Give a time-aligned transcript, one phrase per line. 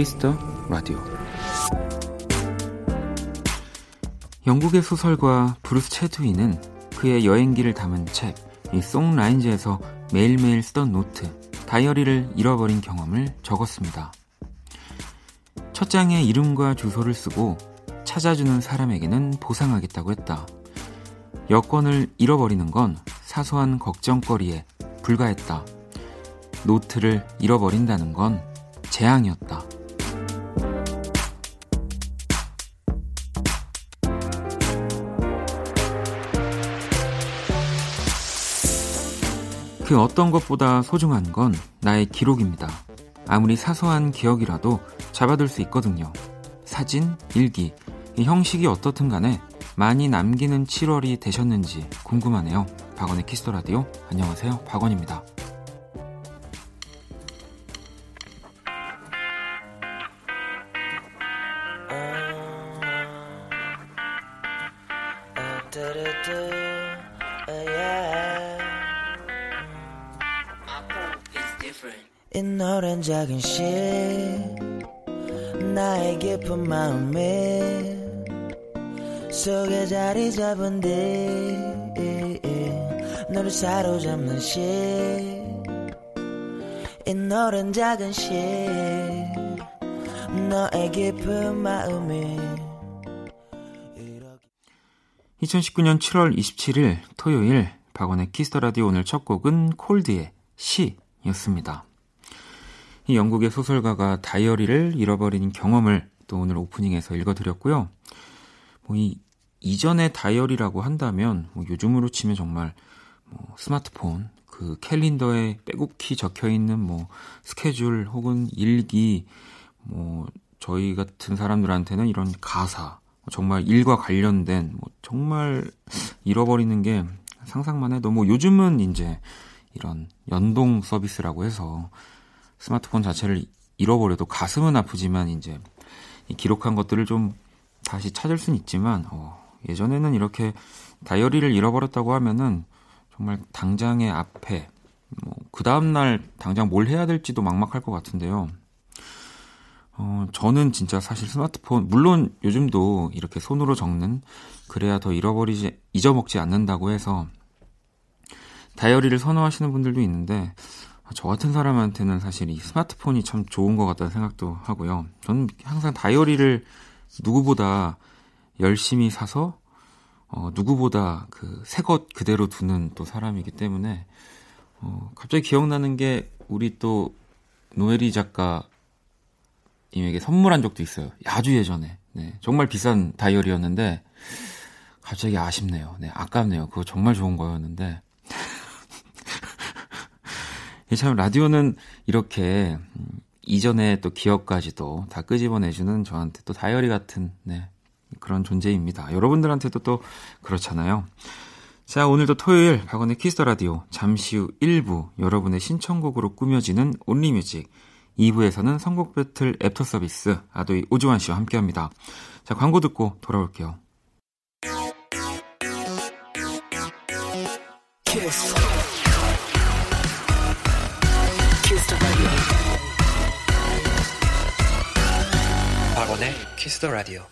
[0.00, 0.34] Kiss the
[0.70, 0.98] Radio
[4.46, 6.58] 영국의 소설가 브루스 채트윈은
[6.96, 8.34] 그의 여행기를 담은 책,
[8.72, 9.78] 이 Songlines에서
[10.14, 11.30] 매일매일 쓰던 노트,
[11.66, 14.10] 다이어리를 잃어버린 경험을 적었습니다.
[15.74, 17.58] 첫 장에 이름과 주소를 쓰고
[18.04, 20.46] 찾아주는 사람에게는 보상하겠다고 했다.
[21.50, 24.64] 여권을 잃어버리는 건 사소한 걱정거리에
[25.02, 25.62] 불과했다.
[26.64, 28.42] 노트를 잃어버린다는 건
[28.88, 29.69] 재앙이었다.
[39.90, 42.68] 그 어떤 것보다 소중한 건 나의 기록입니다.
[43.26, 44.78] 아무리 사소한 기억이라도
[45.10, 46.12] 잡아둘 수 있거든요.
[46.64, 47.72] 사진, 일기,
[48.16, 49.40] 이 형식이 어떻든 간에
[49.74, 52.66] 많이 남기는 7월이 되셨는지 궁금하네요.
[52.96, 53.84] 박원의 키스터 라디오.
[54.12, 54.60] 안녕하세요.
[54.60, 55.24] 박원입니다.'
[72.32, 73.62] 는 작은 시
[75.74, 77.98] 나의 깊은 마음에
[79.30, 81.80] 속에 자리 잡은 듯
[83.30, 85.40] 너를 사로잡는 시이
[87.28, 88.30] 노랜 작은 시
[90.48, 92.36] 너의 깊은 마음에
[95.42, 101.84] 2019년 7월 27일 토요일 박원의 Kiss the Radio 오늘 첫 곡은 콜드의 시 였습니다.
[103.06, 107.88] 이 영국의 소설가가 다이어리를 잃어버린 경험을 또 오늘 오프닝에서 읽어드렸고요.
[108.86, 109.18] 뭐 이
[109.60, 112.74] 이전의 다이어리라고 한다면 뭐 요즘으로 치면 정말
[113.26, 117.08] 뭐 스마트폰 그 캘린더에 빼곡히 적혀 있는 뭐
[117.42, 119.26] 스케줄 혹은 일기
[119.82, 120.26] 뭐
[120.58, 122.98] 저희 같은 사람들한테는 이런 가사
[123.30, 125.70] 정말 일과 관련된 뭐 정말
[126.24, 127.04] 잃어버리는 게
[127.44, 129.20] 상상만 해도 뭐 요즘은 이제
[129.74, 131.90] 이런 연동 서비스라고 해서
[132.58, 133.44] 스마트폰 자체를
[133.78, 135.58] 잃어버려도 가슴은 아프지만 이제
[136.36, 137.34] 기록한 것들을 좀
[137.84, 140.52] 다시 찾을 수는 있지만 어, 예전에는 이렇게
[141.04, 142.64] 다이어리를 잃어버렸다고 하면은
[143.16, 144.68] 정말 당장의 앞에
[145.24, 148.48] 뭐 그 다음 날 당장 뭘 해야 될지도 막막할 것 같은데요.
[149.92, 154.22] 어, 저는 진짜 사실 스마트폰 물론 요즘도 이렇게 손으로 적는
[154.68, 157.26] 그래야 더 잃어버리지 잊어먹지 않는다고 해서
[158.76, 160.52] 다이어리를 선호하시는 분들도 있는데
[161.14, 165.06] 저 같은 사람한테는 사실 이 스마트폰이 참 좋은 것 같다는 생각도 하고요.
[165.22, 166.64] 저는 항상 다이어리를
[167.24, 167.96] 누구보다
[168.60, 169.58] 열심히 사서
[170.28, 174.06] 어, 누구보다 그 새 것 그대로 두는 또 사람이기 때문에
[174.80, 177.14] 어, 갑자기 기억나는 게 우리 또
[177.74, 178.70] 노엘이 작가님에게
[180.20, 181.10] 선물한 적도 있어요.
[181.26, 181.98] 아주 예전에.
[182.12, 184.02] 네, 정말 비싼 다이어리였는데
[185.02, 185.96] 갑자기 아쉽네요.
[185.98, 186.68] 네, 아깝네요.
[186.68, 188.00] 그거 정말 좋은 거였는데
[190.96, 193.06] 참 라디오는 이렇게 음,
[193.42, 197.68] 이전에 또 기억까지도 다 끄집어내주는 저한테 또 다이어리 같은 네,
[198.18, 199.12] 그런 존재입니다.
[199.12, 200.02] 여러분들한테도 또
[200.42, 201.04] 그렇잖아요.
[201.86, 207.70] 자, 오늘도 토요일 박원의 Kiss the Radio 잠시 후 1부 여러분의 신청곡으로 꾸며지는 Only Music
[208.18, 211.90] 2부에서는 선곡 배틀 애프터 서비스 아도이 오주환 씨와 함께 합니다.
[212.44, 213.78] 자, 광고 듣고 돌아올게요.
[218.04, 218.69] 키스.
[226.20, 227.22] 박원의 Kiss the Radio.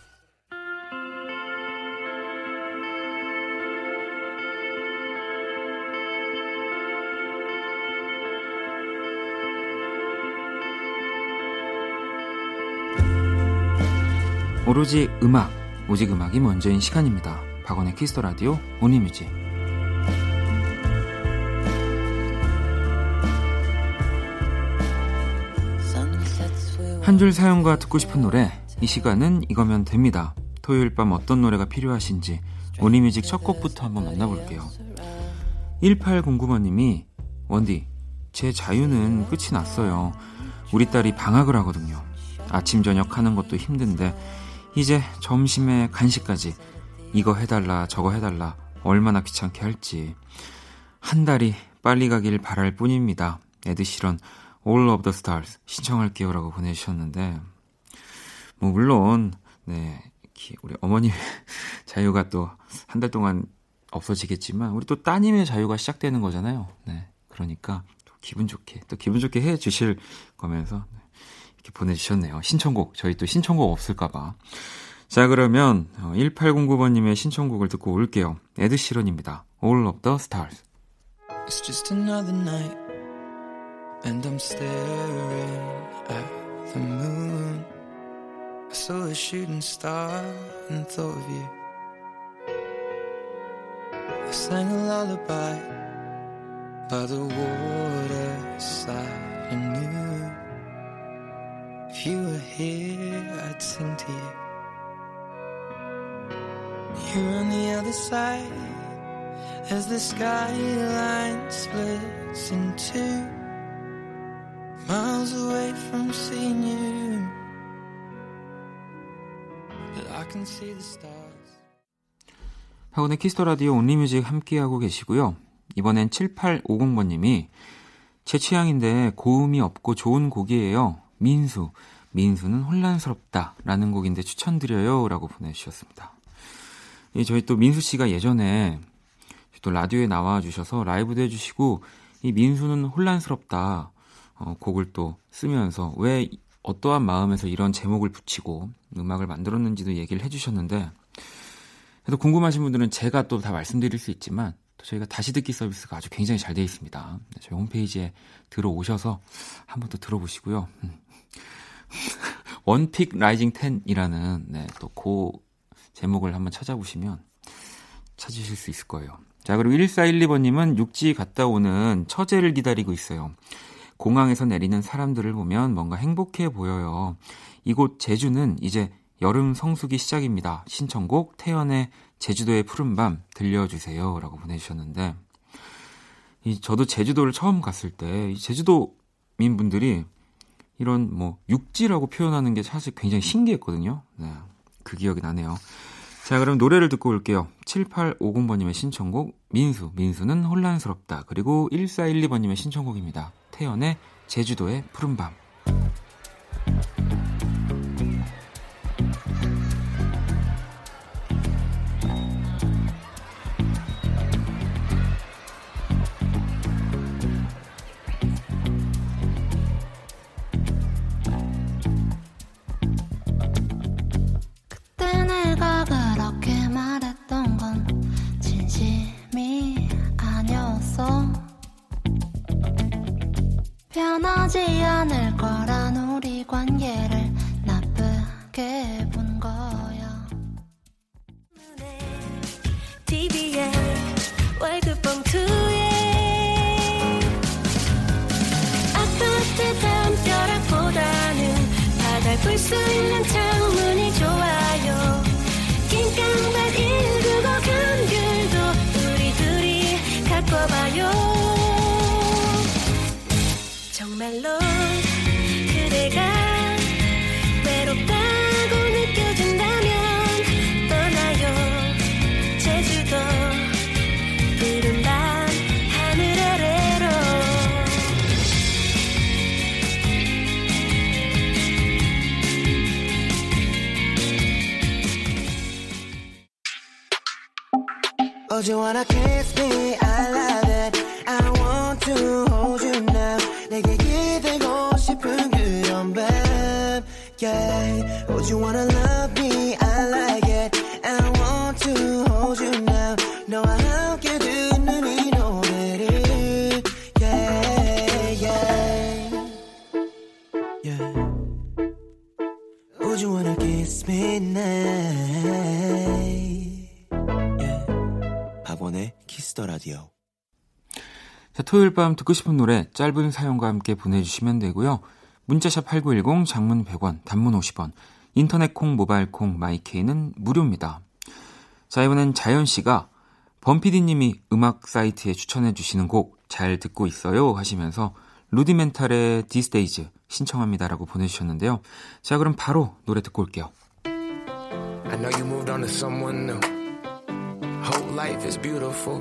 [14.66, 15.50] 오로지 음악,
[15.86, 17.42] 오직 음악이 먼저인 시간입니다.
[17.66, 19.28] 박원의 Kiss the Radio Only Music.
[27.02, 30.34] 한 줄 사연과 듣고 싶은 노래 이 시간은 이거면 됩니다.
[30.62, 32.40] 토요일 밤 어떤 노래가 필요하신지
[32.80, 34.68] 오니뮤직 첫 곡부터 한번 만나볼게요.
[35.82, 37.04] 1809번님이
[37.48, 37.86] 원디
[38.32, 40.12] 제 자유는 끝이 났어요.
[40.72, 42.00] 우리 딸이 방학을 하거든요.
[42.50, 44.16] 아침 저녁 하는 것도 힘든데
[44.76, 46.54] 이제 점심에 간식까지
[47.12, 50.14] 이거 해달라 저거 해달라 얼마나 귀찮게 할지
[51.00, 53.40] 한 달이 빨리 가길 바랄 뿐입니다.
[53.66, 54.20] 에드시런
[54.66, 57.40] All of the Stars 신청할게요라고 보내주셨는데
[58.58, 59.32] 뭐 물론
[59.64, 60.02] 네
[60.62, 61.16] 우리 어머님의
[61.86, 62.50] 자유가 또
[62.88, 63.44] 한 달 동안
[63.90, 66.68] 없어지겠지만 우리 또 따님의 자유가 시작되는 거잖아요.
[66.84, 69.98] 네 그러니까 또 기분 좋게 또 기분 좋게 해 주실
[70.36, 70.84] 거면서
[71.54, 72.40] 이렇게 보내주셨네요.
[72.42, 74.34] 신청곡 저희 또 신청곡 없을까봐.
[75.08, 78.38] 자 그러면 1809번님의 어, 신청곡을 듣고 올게요.
[78.58, 79.44] 에드 시런입니다.
[79.64, 80.62] All of the Stars.
[81.46, 82.76] It's just another night
[84.04, 85.62] and I'm staring
[86.10, 87.77] at the moon.
[88.70, 90.22] I saw a shooting star
[90.68, 91.48] and thought of you.
[94.02, 95.58] I sang a lullaby
[96.90, 97.24] by the
[97.98, 98.96] waterside
[99.50, 99.98] and knew
[101.88, 104.32] if you were here, I'd sing to you.
[107.14, 108.52] You're on the other side
[109.70, 113.26] as the skyline splits in two,
[114.86, 117.07] miles away from seeing you.
[122.90, 125.36] 박원의 Kiss the Radio Only Music 함께하고 계시고요.
[125.76, 127.46] 이번엔 7850번님이
[128.24, 131.00] 제 취향인데 고음이 없고 좋은 곡이에요.
[131.16, 131.70] 민수.
[132.10, 133.54] 민수는 혼란스럽다.
[133.64, 135.08] 라는 곡인데 추천드려요.
[135.08, 136.12] 라고 보내주셨습니다.
[137.14, 138.80] 이 저희 또 민수 씨가 예전에
[139.62, 141.82] 또 라디오에 나와 주셔서 라이브도 해주시고
[142.22, 143.90] 이 민수는 혼란스럽다.
[144.34, 146.28] 어, 곡을 또 쓰면서 왜
[146.62, 150.90] 어떠한 마음에서 이런 제목을 붙이고 음악을 만들었는지도 얘기를 해주셨는데
[152.02, 156.08] 그래서 궁금하신 분들은 제가 또 다 말씀드릴 수 있지만 또 저희가 다시 듣기 서비스가 아주
[156.10, 157.20] 굉장히 잘 되어 있습니다.
[157.34, 158.12] 네, 저희 홈페이지에
[158.50, 159.20] 들어오셔서
[159.66, 160.68] 한번 더 들어보시고요.
[162.64, 165.32] 원픽 라이징 10이라는 네, 또그
[165.94, 167.20] 제목을 한번 찾아보시면
[168.16, 169.18] 찾으실 수 있을 거예요.
[169.42, 173.34] 자, 그리고 1412번님은 육지 갔다 오는 처제를 기다리고 있어요.
[173.98, 177.16] 공항에서 내리는 사람들을 보면 뭔가 행복해 보여요.
[177.64, 178.90] 이곳 제주는 이제
[179.20, 180.64] 여름 성수기 시작입니다.
[180.66, 184.20] 신청곡 태연의 제주도의 푸른 밤 들려주세요.
[184.20, 185.14] 라고 보내주셨는데,
[186.44, 190.04] 이, 저도 제주도를 처음 갔을 때, 이 제주도민 분들이
[190.78, 194.02] 이런 뭐, 육지라고 표현하는 게 사실 굉장히 신기했거든요.
[194.16, 194.32] 네.
[194.84, 195.56] 그 기억이 나네요.
[196.24, 197.48] 자, 그럼 노래를 듣고 올게요.
[197.66, 199.90] 7850번님의 신청곡, 민수.
[199.94, 201.24] 민수는 혼란스럽다.
[201.26, 203.32] 그리고 1412번님의 신청곡입니다.
[203.58, 203.96] 태연의
[204.28, 205.47] 제주도의 푸른밤.
[288.68, 289.37] you when I came
[321.68, 325.00] 토요일 밤 듣고 싶은 노래 짧은 사연과 함께 보내주시면 되고요.
[325.44, 327.92] 문자샵 8910, 장문 100원, 단문 50원,
[328.34, 331.00] 인터넷 콩, 모바일 콩, 마이케이는 무료입니다.
[331.90, 333.10] 자, 이번엔 자연씨가
[333.60, 338.14] 범피디님이 음악 사이트에 추천해주시는 곡 잘 듣고 있어요 하시면서
[338.50, 341.80] Rudimental의 These Days 신청합니다라고 보내주셨는데요.
[342.22, 343.70] 자, 그럼 바로 노래 듣고 올게요.
[344.06, 346.60] I know you moved on to someone new.
[347.84, 349.20] Whole life is beautiful.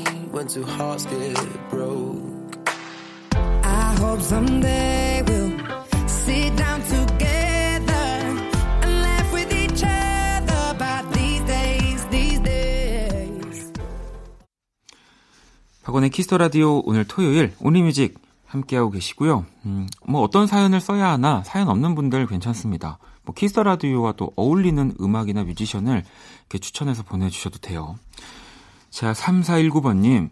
[0.31, 2.19] when two hearts get broke.
[3.63, 5.51] I hope someday we'll
[6.07, 7.93] sit down together
[8.81, 13.73] and laugh with each other about these days, these days.
[15.83, 19.45] 박원의 키스터 라디오 오늘 토요일 온리뮤직 함께하고 계시고요.
[19.65, 22.99] 음, 뭐 어떤 사연을 써야 하나 사연 없는 분들 괜찮습니다.
[23.23, 26.03] 뭐 키스터 라디오와 또 어울리는 음악이나 뮤지션을
[26.41, 27.97] 이렇게 추천해서 보내주셔도 돼요.
[28.91, 30.29] 자, 3419번님,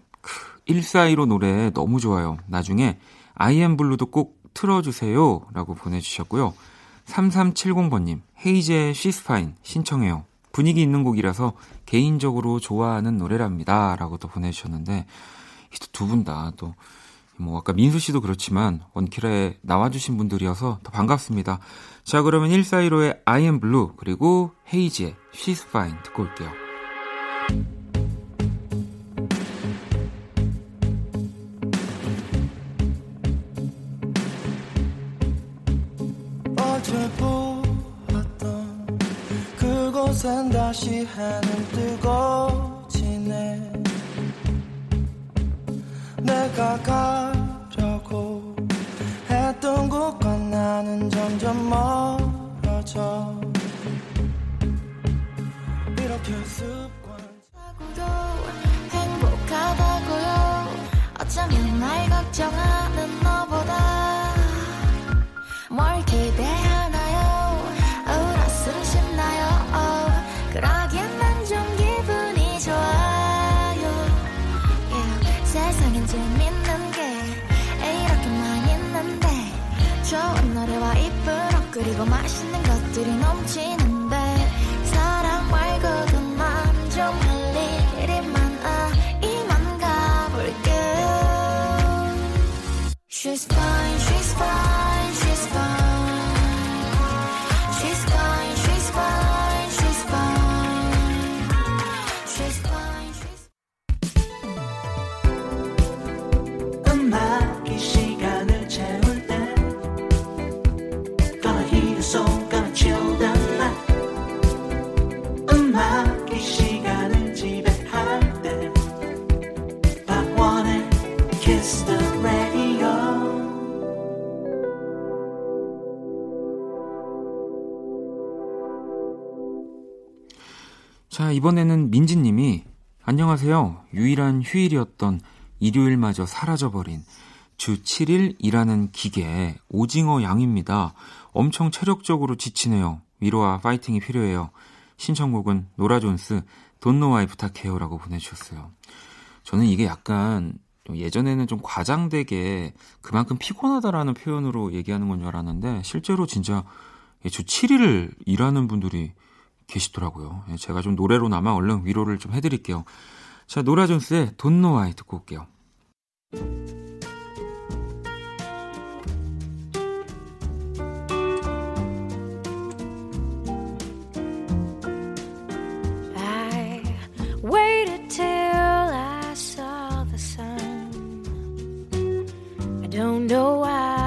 [0.67, 2.37] 1415 노래 너무 좋아요.
[2.45, 2.99] 나중에
[3.33, 5.41] 아이엠 블루도 꼭 틀어주세요.
[5.53, 6.53] 라고 보내주셨고요.
[7.05, 10.25] 3370번님, 헤이즈의 Fine 신청해요.
[10.51, 11.53] 분위기 있는 곡이라서
[11.85, 13.95] 개인적으로 좋아하는 노래랍니다.
[13.95, 15.05] 라고 또 보내주셨는데,
[15.93, 16.75] 두 분 다 또,
[17.37, 21.59] 뭐, 아까 민수 씨도 그렇지만, 원키라에 나와주신 분들이어서 더 반갑습니다.
[22.03, 26.49] 자, 그러면 1415의 I am blue, 그리고 헤이지의 She's Fine 듣고 올게요.
[131.39, 132.65] 이번에는 민지님이
[133.05, 133.85] 안녕하세요.
[133.93, 135.21] 유일한 휴일이었던
[135.61, 137.01] 일요일마저 사라져버린
[137.55, 140.93] 주 7일 일하는 기계 오징어 양입니다.
[141.31, 143.01] 엄청 체력적으로 지치네요.
[143.21, 144.49] 위로와 파이팅이 필요해요.
[144.97, 146.41] 신청곡은 노라 존스
[146.81, 148.71] 돈노와이 부탁해요라고 보내주셨어요.
[149.43, 156.25] 저는 이게 약간 좀 예전에는 좀 과장되게 그만큼 피곤하다라는 표현으로 얘기하는 건 줄 알았는데 실제로
[156.25, 156.65] 진짜
[157.31, 159.13] 주 7일을 일하는 분들이
[159.69, 160.43] 계시더라고요.
[160.49, 162.83] 예, 제가 좀 노래로나마 얼른 위로를 좀 해드릴게요.
[163.47, 165.47] 자, 노라 존스의 Don't Know Why 듣고 올게요.
[182.91, 183.98] Don't know why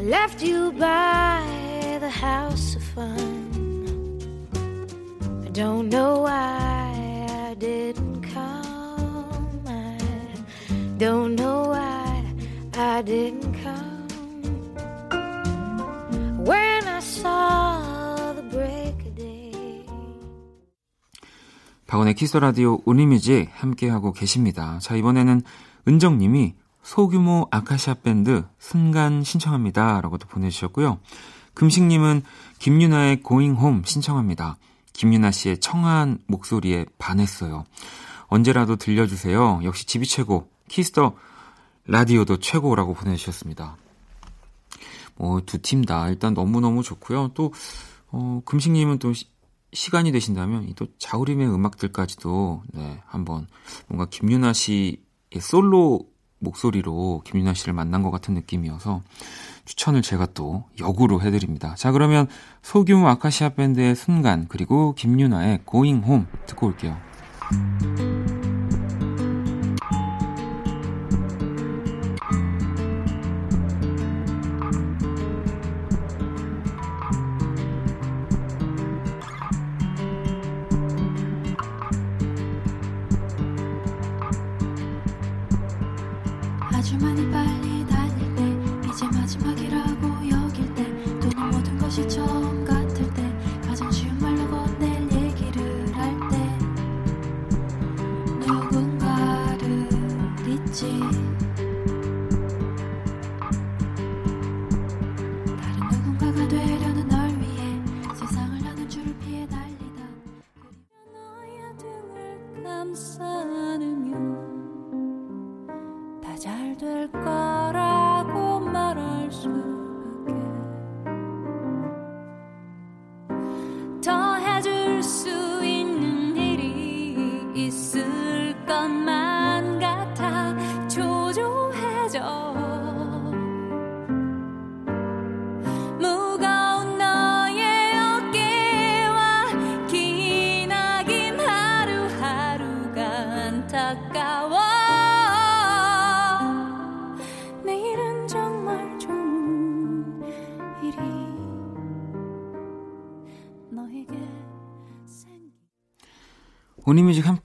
[0.00, 3.18] I left you by the house of fun.
[5.44, 9.60] I don't know why I didn't come.
[9.66, 9.98] I
[10.96, 12.24] don't know why
[12.72, 14.08] I didn't come.
[16.46, 19.84] When I saw the break of day.
[21.86, 24.78] 박원의 Kiss the Radio Only Music 함께하고 계십니다.
[24.80, 25.42] 자, 이번에는
[25.86, 26.54] 은정님이
[26.90, 30.00] 소규모 아카시아 밴드 순간 신청합니다.
[30.00, 30.98] 라고도 보내주셨고요.
[31.54, 32.22] 금식님은
[32.58, 34.56] 김윤아의 Going Home 신청합니다.
[34.92, 37.64] 김윤아 씨의 청아한 목소리에 반했어요.
[38.26, 39.60] 언제라도 들려주세요.
[39.62, 40.48] 역시 집이 최고.
[40.66, 41.14] Kiss the
[41.86, 43.76] Radio도 최고라고 보내주셨습니다.
[45.14, 47.30] 뭐, 두 팀 다 일단 너무너무 좋고요.
[47.34, 47.52] 또,
[48.08, 49.26] 어, 금식님은 또 시,
[49.72, 53.46] 시간이 되신다면 이또 자우림의 음악들까지도, 네, 한번
[53.86, 54.96] 뭔가 김유나 씨의
[55.40, 59.00] 솔로 목소리로 김유나 씨를 만난 것 같은 느낌이어서
[59.64, 61.74] 추천을 제가 또 역으로 해드립니다.
[61.76, 62.26] 자, 그러면
[62.62, 66.96] 소규모 아카시아 밴드의 순간, 그리고 김유나의 Going Home 듣고 올게요.
[86.80, 90.82] 아주 많이 빨리 달릴 때 이제 마지막이라고 여길 때
[91.20, 92.29] 또는 모든 것이 처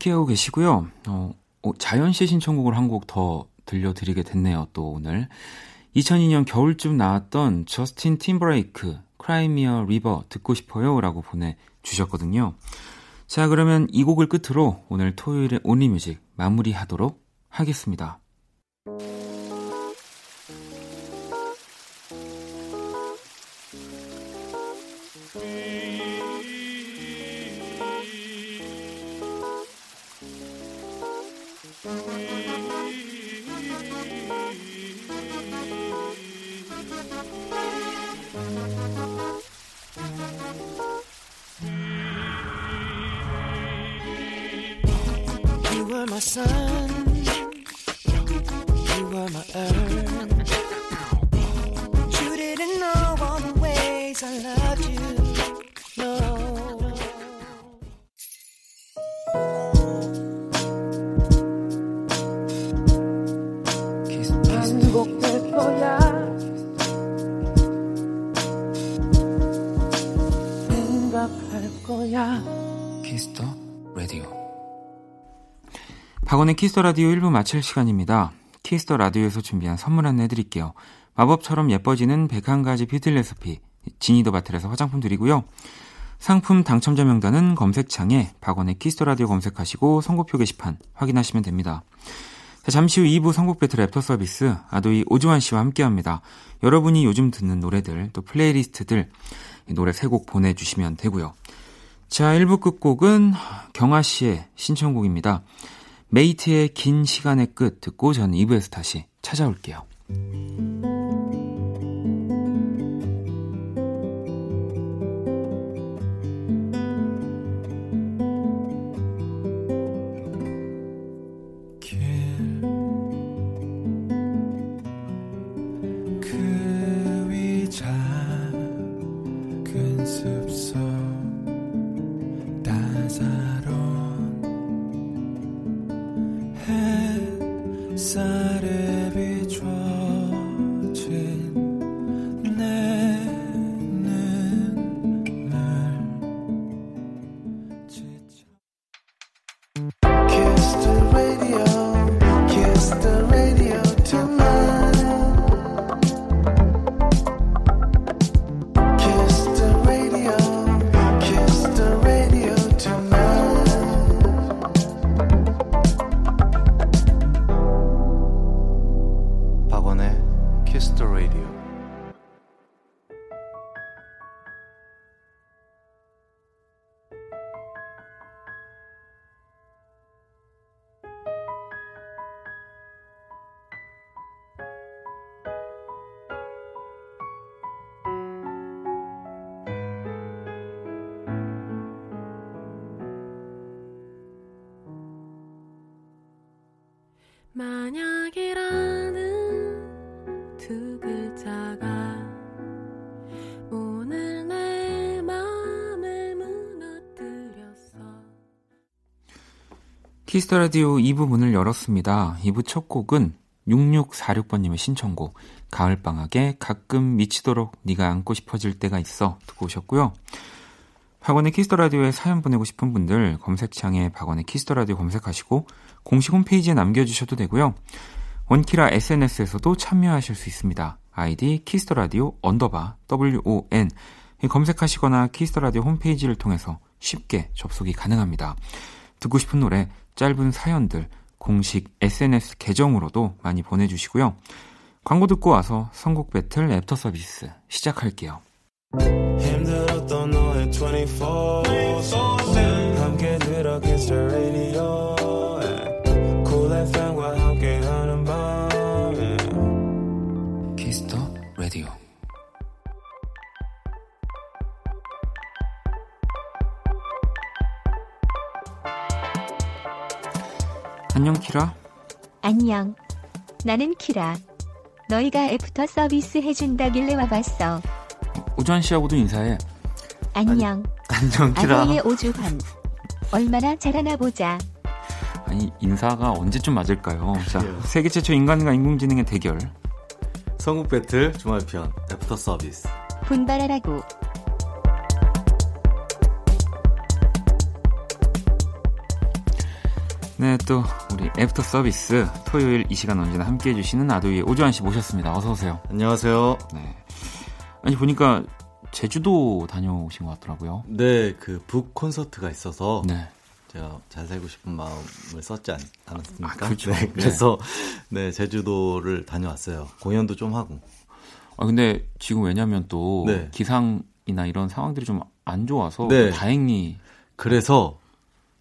[0.06, 0.88] 함께하고 계시고요.
[1.08, 1.32] 어,
[1.64, 4.68] 어, 자연 씨 신청곡을 한 곡 더 들려드리게 됐네요.
[4.74, 5.28] 또 오늘
[5.96, 12.54] 2002년 겨울쯤 나왔던 저스틴 팀브레이크 크라이미어 리버 듣고 싶어요 라고 보내주셨거든요.
[13.28, 17.20] 자 그러면 이 곡을 끝으로 오늘 토요일의 온리뮤직 마무리하도록
[17.50, 18.20] 하겠습니다.
[76.56, 78.32] Kiss the Radio 1부 마칠 시간입니다.
[78.64, 80.74] Kiss the Radio에서 준비한 선물 안내 드릴게요.
[81.16, 83.60] 마법처럼 예뻐지는 101가지 뷰티 레시피
[84.00, 85.44] Genie the Bottle에서 화장품 드리고요.
[86.18, 91.84] 상품 당첨자 명단은 검색창에 박원의 Kiss the Radio 검색하시고 선곡표 게시판 확인하시면 됩니다.
[92.64, 96.22] 자, 잠시 후 2부 선곡 배틀 애프터 서비스 ADOY 오주환 씨와 함께합니다.
[96.64, 99.10] 여러분이 요즘 듣는 노래들 또 플레이리스트들
[99.68, 101.34] 이 노래 세곡 보내주시면 되고요.
[102.08, 103.34] 자, 1부 끝곡은
[103.74, 105.44] 경아 씨의 신청곡입니다.
[106.16, 109.86] 메이트의 긴 시간의 끝 듣고 저는 2부에서 다시 찾아올게요.
[197.58, 199.18] 만약이라는
[200.58, 202.18] 두 글자가
[203.72, 207.98] 오늘 내 마음을 무너뜨렸어
[210.26, 212.40] Kiss the Radio 2부 문을 열었습니다.
[212.44, 213.38] 2부 첫 곡은
[213.70, 215.36] 6646번님의 신청곡
[215.72, 220.12] 가을방학에 가끔 미치도록 네가 안고 싶어질 때가 있어 듣고 오셨고요.
[221.26, 225.66] 박원의 Kiss the Radio에 사연 보내고 싶은 분들 검색창에 박원의 Kiss the Radio 검색하시고
[226.04, 227.74] 공식 홈페이지에 남겨주셔도 되고요.
[228.48, 231.00] 원키라 SNS에서도 참여하실 수 있습니다.
[231.12, 233.90] 아이디 Kiss the Radio 언더바 WON
[234.48, 238.56] 검색하시거나 Kiss the Radio 홈페이지를 통해서 쉽게 접속이 가능합니다.
[239.20, 241.10] 듣고 싶은 노래, 짧은 사연들,
[241.40, 244.36] 공식 SNS 계정으로도 많이 보내주시고요.
[245.04, 248.42] 광고 듣고 와서 선곡 배틀 애프터 서비스 시작할게요.
[249.40, 251.64] 힘들었 던 너의 24
[253.00, 255.16] 함께 들어 kiss the radio
[256.48, 258.70] Cool FM과 함께하는 밤
[260.76, 261.18] Kiss the
[261.58, 261.88] Radio
[271.16, 271.74] 안녕 키라
[272.46, 272.94] 안녕.
[273.64, 274.36] 나는 키라.
[275.10, 277.82] 너희가 애프터 서비스 해준다길래 와봤어.
[278.56, 279.58] 오주환 씨하고도 인사해
[280.38, 280.84] 안녕.
[281.08, 282.60] 안녕 키라 아내의 오주환.
[283.32, 284.58] 얼마나 잘하나 보자.
[285.46, 287.36] 아니 인사가 언제쯤 맞을까요?
[287.50, 287.80] 자 그래요.
[287.86, 289.58] 세계 최초 인간과 인공지능의 대결
[290.60, 292.86] 선곡 배틀 주말편 애프터 서비스.
[293.24, 294.02] 분발하라고.
[300.36, 305.32] 네, 또 우리 애프터 서비스 토요일 이 시간 언제나 함께 해주시는 ADOY의 오주환 씨 모셨습니다.
[305.32, 305.80] 어서 오세요.
[305.90, 306.58] 안녕하세요.
[306.74, 306.98] 네.
[307.84, 308.44] 아니 보니까
[308.96, 310.84] 제주도 다녀오신 것 같더라고요.
[310.88, 313.28] 네, 그 북 콘서트가 있어서 네.
[313.68, 316.48] 제가 잘 살고 싶은 마음을 썼지 않, 않았습니까?
[316.48, 316.92] 아, 그렇죠.
[316.92, 317.12] 네, 네.
[317.14, 317.58] 그래서
[318.10, 319.90] 네 제주도를 다녀왔어요.
[320.00, 320.80] 공연도 좀 하고.
[321.58, 323.50] 아 근데 지금 왜냐면 또 네.
[323.52, 326.32] 기상이나 이런 상황들이 좀 안 좋아서 네.
[326.32, 326.98] 다행히
[327.36, 328.00] 그래서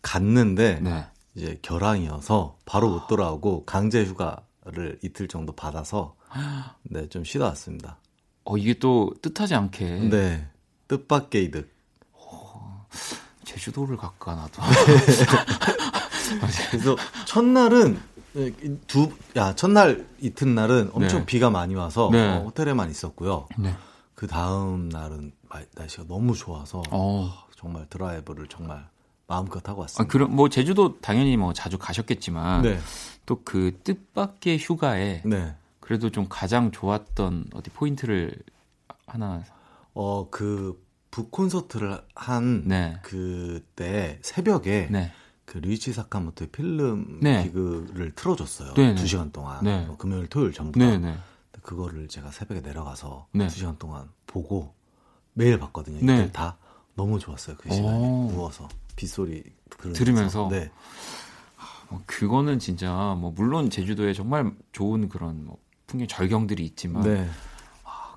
[0.02, 1.06] 갔는데 네.
[1.34, 6.14] 이제 결항이어서 바로 못 돌아오고 강제 휴가를 이틀 정도 받아서
[6.82, 7.96] 네 좀 쉬다 왔습니다.
[8.44, 10.46] 어 이게 또 뜻하지 않게 네,
[10.88, 11.72] 뜻밖의 이득.
[13.44, 14.62] 제주도를 갈까 나도.
[16.70, 18.00] 그래서 첫날은
[18.86, 21.26] 두, 야, 첫날 이튿날은 엄청 네.
[21.26, 22.28] 비가 많이 와서 네.
[22.28, 23.46] 어, 호텔에만 있었고요.
[23.58, 23.74] 네.
[24.14, 27.32] 그 다음 날은 마- 날씨가 너무 좋아서 어.
[27.56, 28.88] 정말 드라이브를 정말
[29.26, 30.10] 마음껏 하고 아, 왔습니다.
[30.10, 32.78] 그럼 뭐 제주도 당연히 뭐 자주 가셨겠지만 네,
[33.26, 35.54] 또그 뜻밖의 휴가에 네.
[35.84, 38.34] 그래도 좀 가장 좋았던 어디 포인트를
[39.06, 39.44] 하나
[39.92, 42.98] 어, 그, 북 콘서트를 한 네.
[43.02, 45.12] 그때 새벽에 네.
[45.44, 47.44] 그 류이치 사카모토의 필름 네.
[47.44, 48.72] 기그를 틀어줬어요.
[48.74, 48.94] 네, 네.
[48.94, 49.62] 두 시간 동안.
[49.62, 49.86] 네.
[49.86, 50.86] 어, 금요일, 토요일 전부 다.
[50.86, 51.18] 네, 네.
[51.60, 53.46] 그거를 제가 새벽에 내려가서 네.
[53.48, 54.72] 두 시간 동안 보고
[55.34, 55.98] 매일 봤거든요.
[56.00, 56.22] 네.
[56.22, 56.56] 이때 다
[56.94, 57.56] 너무 좋았어요.
[57.58, 58.30] 그 시간에 오.
[58.32, 59.98] 누워서 빗소리 들으면서.
[59.98, 60.48] 들으면서?
[60.50, 60.70] 네.
[61.90, 65.58] 뭐 그거는 진짜 뭐 물론 제주도에 정말 좋은 그런 뭐
[65.94, 67.28] 풍경 절경들이 있지만 네.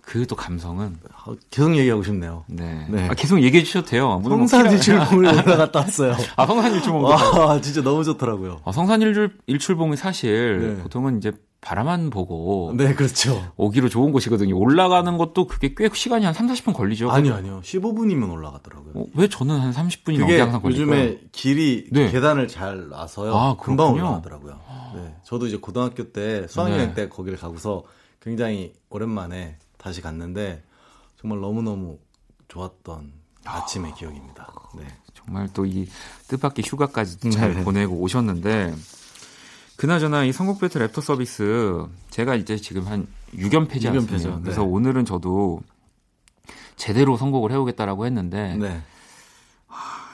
[0.07, 2.45] 그 또 감성은 어, 계속 얘기하고 싶네요.
[2.47, 2.87] 네.
[2.89, 3.09] 네.
[3.09, 4.19] 아, 계속 얘기해 주셔도 돼요.
[4.23, 6.15] 물론 뭐 성산 일출봉을 올라갔다 왔어요.
[6.37, 8.61] 아 성산 일출봉도 와, 진짜 너무 좋더라고요.
[8.63, 10.83] 아, 성산 일출 일출봉이 사실 네.
[10.83, 13.51] 보통은 이제 바라만 보고 네, 그렇죠.
[13.57, 14.57] 오기로 좋은 곳이거든요.
[14.57, 17.11] 올라가는 것도 그게 꽤 시간이 한 3, 40분 걸리죠.
[17.11, 17.61] 아니요, 아니요.
[17.65, 18.93] 15분이면 올라가더라고요.
[18.95, 20.97] 어, 왜 저는 한 30분이면 그게 항상 걸릴까요?
[20.97, 22.09] 요즘에 길이 네.
[22.09, 23.35] 계단을 잘 놔서요.
[23.35, 24.03] 아, 금방 그렇군요.
[24.03, 24.59] 올라가더라고요.
[24.95, 25.15] 네.
[25.25, 26.93] 저도 이제 고등학교 때 수학여행 네.
[26.93, 27.83] 때 거기를 가고서
[28.21, 30.63] 굉장히 오랜만에 다시 갔는데
[31.19, 31.97] 정말 너무너무
[32.47, 33.11] 좋았던
[33.45, 34.51] 아침의 기억입니다.
[34.77, 34.85] 네.
[35.13, 35.87] 정말 또 이
[36.27, 37.63] 뜻밖의 휴가까지 잘 네.
[37.63, 38.73] 보내고 오셨는데
[39.75, 44.13] 그나저나 이 선곡 배틀 랩터 서비스 제가 이제 지금 한 6연패지 육연패죠.
[44.15, 44.39] 않습니까?
[44.41, 44.67] 그래서 네.
[44.67, 45.61] 오늘은 저도
[46.75, 48.81] 제대로 선곡을 해오겠다라고 했는데 네.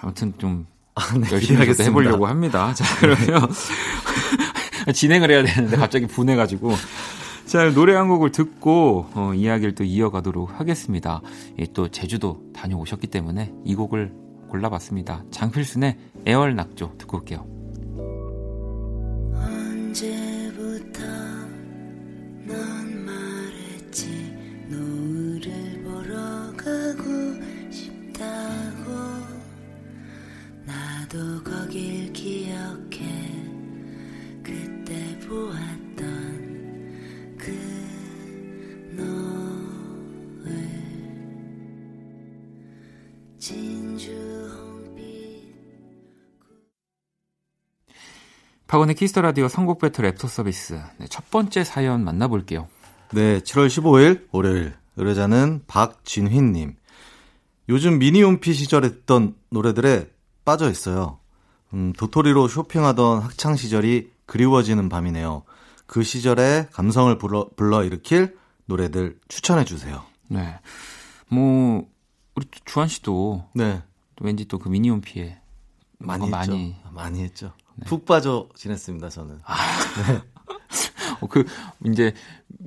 [0.02, 1.19] 아무튼 좀 아, 네.
[1.32, 1.84] 열심히 기대하겠습니다.
[1.89, 2.73] 해보려고 합니다.
[2.73, 3.49] 자 그러면
[4.93, 6.71] 진행을 해야 되는데 갑자기 분해가지고
[7.45, 11.21] 자 노래 한 곡을 듣고 어, 이야기를 또 이어가도록 하겠습니다.
[11.60, 14.12] 예, 또 제주도 다녀오셨기 때문에 이 곡을
[14.49, 15.25] 골라봤습니다.
[15.32, 17.45] 장필순의 애월 낙조 듣고 올게요.
[19.36, 21.03] 언제부터
[22.45, 24.34] 넌 말했지
[24.69, 26.15] 노을을 보러
[26.56, 28.91] 가고 싶다고
[30.65, 32.03] 나도 거길
[48.73, 52.67] 박원의 Kiss the Radio 선곡 배틀 애프터 서비스 네, 첫 번째 사연 만나볼게요.
[53.12, 56.75] 네, 7월 15일 월요일 의뢰자는 박진휘님.
[57.69, 60.09] 요즘 미니홈피 시절에 듣던 노래들에
[60.43, 61.19] 빠져 있어요.
[61.75, 65.43] 음, 도토리로 쇼핑하던 학창 시절이 그리워지는 밤이네요.
[65.86, 70.01] 그 시절의 감성을 불러, 불러 일으킬 노래들 추천해 주세요.
[70.29, 70.57] 네,
[71.29, 71.88] 뭐
[72.33, 73.83] 우리 주환 씨도 네,
[74.15, 75.38] 또 왠지 또 그 미니홈피에
[75.99, 76.51] 많이 뭔가 했죠.
[76.53, 77.53] 많이 많이 했죠.
[77.86, 79.39] 푹 빠져 지냈습니다, 저는.
[81.21, 81.45] 어, 그
[81.86, 82.13] 이제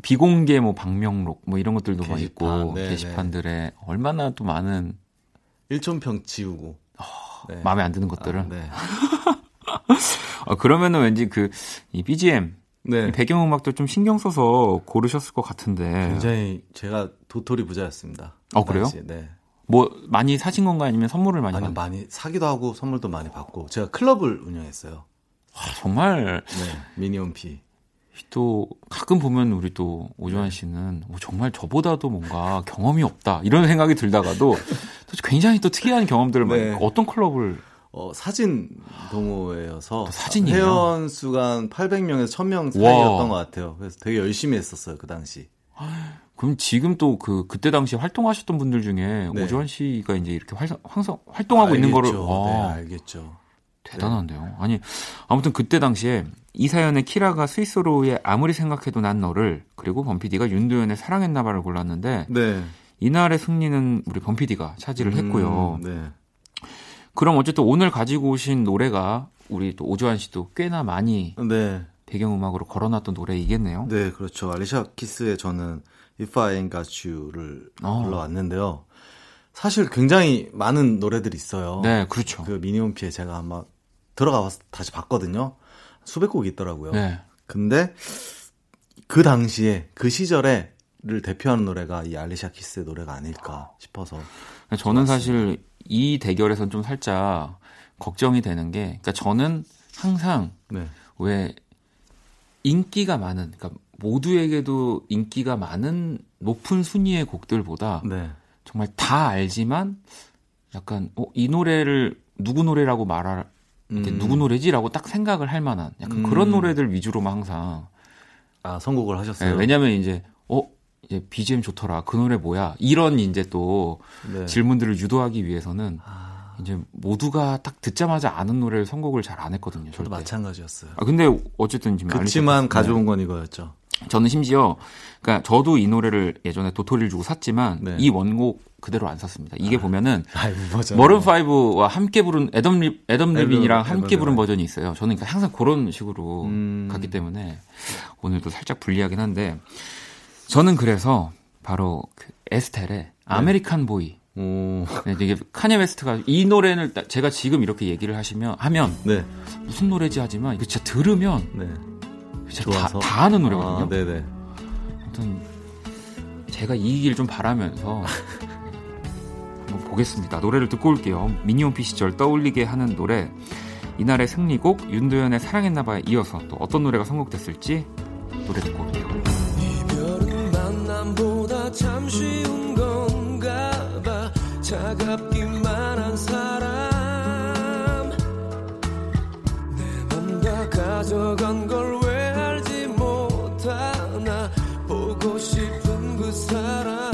[0.02, 2.88] 비공개 뭐 방명록 뭐 이런 것들도 막 게시판, 있고 네네.
[2.90, 4.96] 게시판들에 얼마나 또 많은
[5.68, 6.78] 일촌평 지우고.
[7.48, 7.60] 네.
[7.62, 8.40] 마음에 안 드는 것들을.
[8.40, 8.68] 아, 네.
[10.46, 11.50] 어, 그러면은 왠지 그
[11.92, 13.10] 이 BGM 네.
[13.10, 16.08] 배경음악도 좀 신경 써서 고르셨을 것 같은데.
[16.10, 18.34] 굉장히 제가 도토리 부자였습니다.
[18.54, 18.84] 어, 그 그래요?
[18.84, 19.28] 당시에, 네.
[19.66, 23.66] 뭐 많이 사신 건가 아니면 선물을 많이 아니 받 많이 사기도 하고 선물도 많이 받고
[23.68, 25.05] 제가 클럽을 운영했어요.
[25.81, 26.64] 정말 네.
[26.96, 27.61] 미니홈피.
[28.31, 33.94] 또 가끔 보면 우리 또 오조환 씨는 어, 정말 저보다도 뭔가 경험이 없다 이런 생각이
[33.94, 36.79] 들다가도 또 굉장히 또 특이한 경험들을 많이 네.
[36.81, 37.59] 어떤 클럽을
[37.92, 38.68] 어, 사진
[39.11, 40.57] 동호회여서 또 사진이에요?
[40.57, 42.90] 회원 수가 한 800명에서 1000명 와.
[42.90, 43.76] 사이였던 것 같아요.
[43.79, 45.48] 그래서 되게 열심히 했었어요, 그 당시.
[46.37, 49.42] 그럼 지금 또 그 그때 당시 활동하셨던 분들 중에 네.
[49.42, 52.29] 오조환 씨가 이제 이렇게 활, 항상 활동하고 있는 거를 알겠죠.
[52.29, 53.37] 와, 네, 알겠죠.
[53.85, 54.57] 대단한데요.
[54.59, 54.81] 아니
[55.29, 62.27] 아무튼 그때 당시에 이사연의 키라가 스위스로의 아무리 생각해도 난 너를 그리고 범피디가 윤도현의 사랑했나봐를 골랐는데
[62.29, 62.62] 네.
[63.01, 65.79] 이날의 승리는 우리 범피디가 차지를 했고요.
[65.83, 66.03] 음, 네.
[67.14, 71.83] 그럼 어쨌든 오늘 가지고 오신 노래가 우리 또 오조환 씨도 꽤나 많이 네.
[72.06, 73.86] 배경음악으로 걸어놨던 노래이겠네요.
[73.88, 74.52] 네, 그렇죠.
[74.52, 75.82] 알리샤 키스의 저는
[76.20, 78.02] If I Ain't Got You를 어.
[78.02, 78.84] 불러왔는데요.
[79.52, 81.80] 사실 굉장히 많은 노래들이 있어요.
[81.82, 82.44] 네, 그렇죠.
[82.44, 83.64] 그 미니홈피에 제가 아마
[84.14, 85.56] 들어가서 다시 봤거든요.
[86.04, 86.92] 수백 곡이 있더라고요.
[86.92, 87.20] 네.
[87.46, 87.94] 근데
[89.08, 94.18] 그 당시에 그 시절에를 대표하는 노래가 이 알리샤 키스의 노래가 아닐까 싶어서
[94.78, 97.58] 저는 사실 이 대결에선 좀 살짝
[97.98, 99.64] 걱정이 되는 게, 그러니까 저는
[99.96, 100.86] 항상 네.
[101.18, 101.54] 왜
[102.66, 108.31] 인기가 많은, 그러니까 모두에게도 인기가 많은 높은 순위의 곡들보다 네.
[108.64, 109.98] 정말 다 알지만
[110.74, 113.48] 약간 어, 이 노래를 누구 노래라고 말할
[113.92, 114.18] 음.
[114.18, 116.22] 누구 노래지라고 딱 생각을 할 만한 약간 음.
[116.24, 117.87] 그런 노래들 위주로만 항상
[118.64, 119.55] 아, 선곡을 예, 하셨어요.
[119.55, 120.62] 왜냐면 이제 어
[121.02, 124.00] 이제 BGM 좋더라 그 노래 뭐야 이런 이제 또
[124.33, 124.44] 네.
[124.46, 126.25] 질문들을 유도하기 위해서는 아,
[126.60, 129.90] 이제 모두가 딱 듣자마자 아는 노래를 선곡을 잘 안 했거든요.
[129.90, 130.10] 저도 절대.
[130.10, 130.92] 마찬가지였어요.
[130.96, 131.26] 아 근데
[131.58, 133.74] 어쨌든 지금 그렇지만 알리샤 가져온 건 이거였죠.
[134.08, 134.76] 저는 심지어
[135.22, 137.96] 그러니까 저도 이 노래를 예전에 도토리를 주고 샀지만 네.
[137.98, 139.56] 이 원곡 그대로 안 샀습니다.
[139.58, 140.98] 이게 보면은 라이브 버전.
[140.98, 144.36] 머른 5와 함께 부른 애덤 리 애덤 리빈이랑 함께 애덤 부른.
[144.36, 144.92] 버전이 있어요.
[144.94, 146.88] 저는 그러니까 항상 그런 식으로 음.
[146.90, 147.58] 갔기 때문에
[148.22, 149.58] 오늘도 살짝 불리하긴 한데
[150.48, 154.85] 저는 그래서 바로 그 에스텔의 American Boy 오.
[155.07, 159.25] 네, 이게 카니예 웨스트가 이 노래를 딱 제가 지금 이렇게 얘기를 하시면 하면 네.
[159.64, 161.66] 무슨 노래지 하지만 이거 진짜 들으면 네.
[162.49, 162.99] 진짜 다, 좋아서.
[162.99, 163.85] 다 아는 노래거든요.
[163.85, 164.25] 아, 네네.
[165.03, 165.40] 아무튼
[166.51, 168.05] 제가 이기길 좀 바라면서
[169.68, 170.40] 한번 보겠습니다.
[170.40, 171.35] 노래를 듣고 올게요.
[171.44, 173.31] 미니홈피 시절 떠올리게 하는 노래
[173.99, 177.87] 이날의 승리곡 윤도현의 사랑했나봐에 이어서 또 어떤 노래가 선곡됐을지
[178.46, 179.07] 노래 듣고 올게요.
[184.66, 185.64] 차갑기만
[185.98, 188.11] 한 사람
[189.76, 189.85] 내
[190.16, 194.50] 맘과 가져간 걸 왜 알지 못하나
[194.88, 197.12] 보고 싶은 그 사람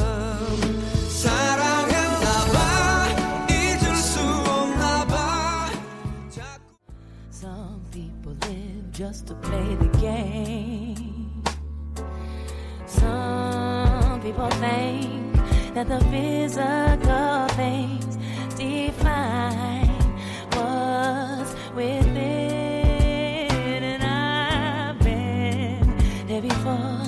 [1.10, 2.56] 사랑했나봐
[3.50, 5.68] 잊을 수 없나봐
[7.32, 11.42] Some people live just to play the game.
[12.86, 15.21] Some people think
[15.74, 18.16] that the physical things
[18.56, 19.88] define
[20.52, 23.82] what's within.
[23.82, 27.06] And I've been there before,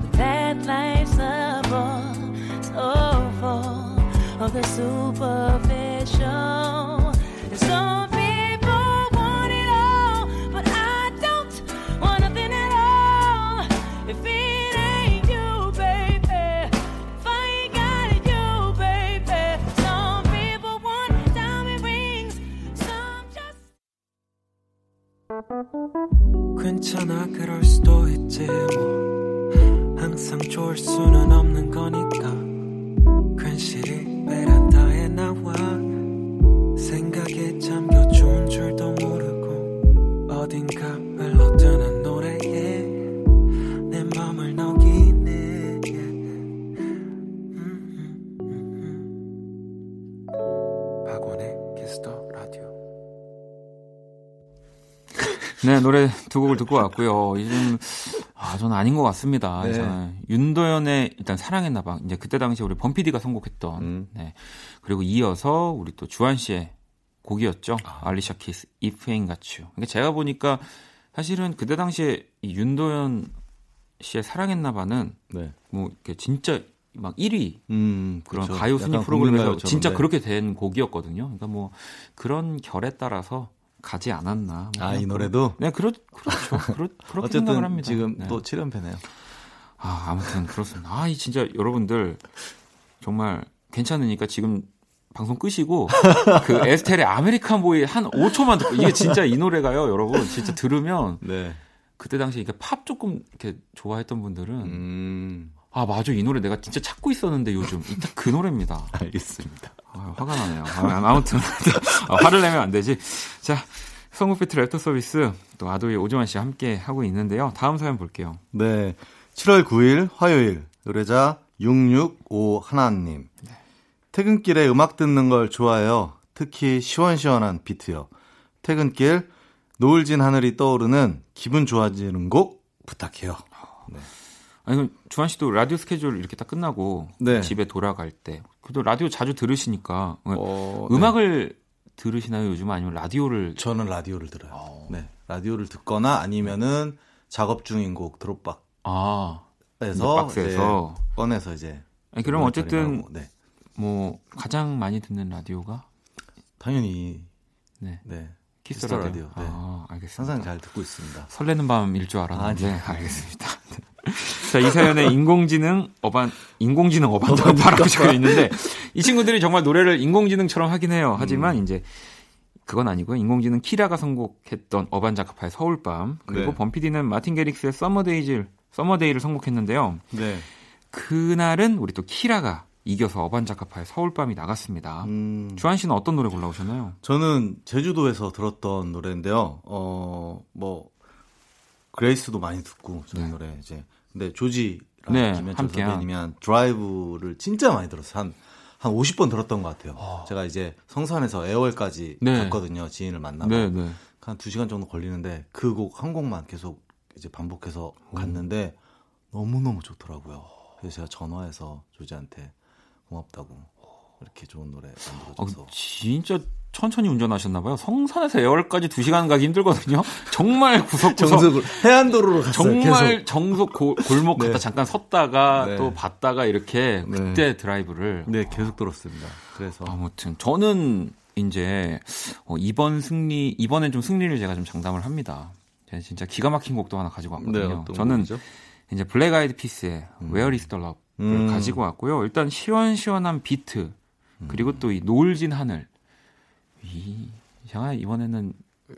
[0.00, 2.14] but that life's a bore
[2.62, 4.00] so full
[4.42, 6.75] of the superficial.
[56.36, 57.38] 두 곡을 듣고 왔고요.
[57.38, 57.78] 이좀
[58.34, 59.62] 아, 저는 아닌 것 같습니다.
[59.64, 59.72] 네.
[59.72, 61.98] 저는 윤도현의 일단 사랑했나 봐.
[62.04, 63.82] 이제 그때 당시 우리 범피디가 선곡했던.
[63.82, 64.08] 음.
[64.12, 64.34] 네.
[64.82, 66.74] 그리고 이어서 우리 또 주한 씨의
[67.22, 67.78] 곡이었죠.
[68.02, 69.72] 알리샤 키스, If Ain't Got You.
[69.74, 70.58] 그러니까 제가 보니까
[71.14, 73.32] 사실은 그때 당시에 이 윤도현
[74.02, 75.54] 씨의 사랑했나 봐는 네.
[75.70, 76.60] 뭐 이렇게 진짜
[76.92, 78.60] 막 1위 음, 그런 그렇죠.
[78.60, 79.94] 가요 순위 프로그램에서 진짜 네.
[79.94, 81.24] 그렇게 된 곡이었거든요.
[81.24, 81.70] 그러니까 뭐
[82.14, 83.48] 그런 결에 따라서
[83.86, 84.72] 가지 않았나.
[84.76, 86.58] 뭐 아, 이 그냥 노래도 네, 그렇 그렇죠.
[86.74, 87.86] 그렇 그렇게 생각을 합니다.
[87.86, 88.26] 지금 네.
[88.26, 88.96] 또 7연패네요.
[89.78, 90.90] 아, 아무튼 그렇습니다.
[90.92, 92.18] 아, 이 진짜 여러분들
[93.00, 94.62] 정말 괜찮으니까 지금
[95.14, 95.88] 방송 끄시고
[96.46, 100.26] 그 에스텔의 American Boy 한 5초만 듣고 이게 진짜 이 노래가요, 여러분.
[100.26, 101.54] 진짜 들으면 네.
[101.96, 106.10] 그때 당시에 이게 팝 조금 이렇게 좋아했던 분들은 음, 아, 맞아.
[106.10, 107.82] 이 노래 내가 진짜 찾고 있었는데 요즘.
[107.88, 108.86] 이 딱 그 노래입니다.
[108.92, 109.72] 알겠습니다.
[109.92, 110.64] 아, 화가 나네요.
[110.64, 111.38] 아, 아무튼
[112.08, 112.98] 아, 화를 내면 안 되지.
[113.40, 113.56] 자,
[114.12, 117.52] 성국배트 랩터 서비스 또 아도의 오정환 씨와 함께 하고 있는데요.
[117.56, 118.38] 다음 사연 볼게요.
[118.50, 118.94] 네.
[119.34, 123.28] 7월 9일 화요일 의뢰자 665 하나님.
[124.12, 126.14] 퇴근길에 음악 듣는 걸 좋아해요.
[126.32, 128.08] 특히 시원시원한 비트요.
[128.62, 129.28] 퇴근길
[129.78, 133.36] 노을진 하늘이 떠오르는 기분 좋아지는 곡 부탁해요.
[134.64, 137.40] 아니, 그럼 주한 씨도 라디오 스케줄 이렇게 딱 끝나고 네.
[137.40, 141.56] 집에 돌아갈 때, 그래도 라디오 자주 들으시니까 어, 음악을
[141.96, 142.48] 들으시나요?
[142.48, 144.86] 요즘 아니면 라디오를 저는 라디오를 들어요.
[144.90, 145.08] 네.
[145.28, 146.96] 라디오를 듣거나 아니면은
[147.28, 149.42] 작업 중인 곡 드롭박스에서 아
[149.80, 151.82] 박스에서 이제 꺼내서 이제
[152.12, 153.28] 아니, 그럼 어쨌든 하고, 네.
[153.76, 155.86] 뭐 가장 많이 듣는 라디오가
[156.58, 157.24] 당연히
[157.80, 158.30] 네 네.
[158.62, 159.06] 키스 라디오.
[159.06, 159.22] 라디오.
[159.36, 159.46] 네.
[159.48, 160.32] 아 알겠습니다.
[160.32, 161.26] 항상 잘 듣고 있습니다.
[161.28, 162.80] 설레는 밤일 줄 알았는데 아니요.
[162.86, 163.46] 알겠습니다.
[164.52, 168.50] 자, 이 사연에 인공지능 어반 인공지능 어반자카파라고 적혀 있는데
[168.94, 171.16] 이 친구들이 정말 노래를 인공지능처럼 하긴 해요.
[171.18, 171.82] 하지만 이제
[172.64, 173.16] 그건 아니고요.
[173.16, 176.54] 인공지능 키라가 선곡했던 어반자카파의 서울밤 그리고 네.
[176.54, 179.98] 범피디는 마틴 개릭스의 Summer Days Summer Day를 선곡했는데요.
[180.10, 180.38] 네.
[180.90, 185.04] 그날은 우리 또 키라가 이겨서 어반자카파의 서울밤이 나갔습니다.
[185.04, 186.94] 음, 주환 씨는 어떤 노래 골라오셨나요?
[187.02, 189.60] 저는 제주도에서 들었던 노래인데요.
[189.64, 190.88] 어, 뭐
[191.90, 193.30] 그레이스도 많이 듣고 저희 네.
[193.30, 193.84] 노래 이제
[194.18, 195.90] 근데 조지랑 네, 김현철 함께한.
[195.90, 198.18] 선배님이 한 드라이브를 진짜 많이 들었어요.
[198.24, 198.34] 한,
[198.78, 200.24] 한 50번 들었던 것 같아요.
[200.26, 202.44] 제가 이제 성산에서 애월까지 네.
[202.44, 202.88] 갔거든요.
[202.88, 203.50] 지인을 만나고.
[203.50, 203.90] 네, 네.
[204.20, 206.82] 한 2시간 정도 걸리는데 그 곡 한 곡만 계속
[207.16, 208.74] 이제 반복해서 갔는데
[209.32, 210.44] 너무너무 좋더라고요.
[210.80, 212.52] 그래서 제가 전화해서 조지한테
[213.08, 213.56] 고맙다고
[214.22, 214.92] 이렇게 좋은 노래 어,
[215.36, 216.38] 만들어줘서 진짜
[216.76, 217.74] 천천히 운전하셨나 봐요.
[217.78, 220.02] 성산에서 애월까지 2시간 가기 힘들거든요.
[220.30, 221.16] 정말 구석구석.
[221.16, 222.52] 정석으로 해안도로로 갔어요.
[222.52, 223.24] 정말 계속.
[223.26, 224.48] 정석 고- 골목 네.
[224.48, 225.76] 갔다 잠깐 섰다가 네.
[225.78, 227.18] 또 봤다가 이렇게 네.
[227.18, 228.24] 그때 드라이브를.
[228.28, 229.26] 네, 계속 들었습니다.
[229.56, 231.98] 그래서 아무튼 저는 이제
[232.44, 235.52] 어, 이번 승리 이번엔 좀 승리를 제가 좀 장담을 합니다.
[235.88, 237.80] 제가 진짜 기가 막힌 곡도 하나 가지고 네, 왔거든요.
[237.80, 238.38] 어떤 저는 곡이죠?
[238.92, 241.46] 이제 Black Eyed Peas의 Where is the Love를 음.
[241.48, 242.22] 가지고 왔고요.
[242.24, 243.92] 일단 시원시원한 비트
[244.48, 245.88] 그리고 또 이 노을진 하늘
[246.82, 247.28] 이
[247.68, 248.52] 제가 이번에는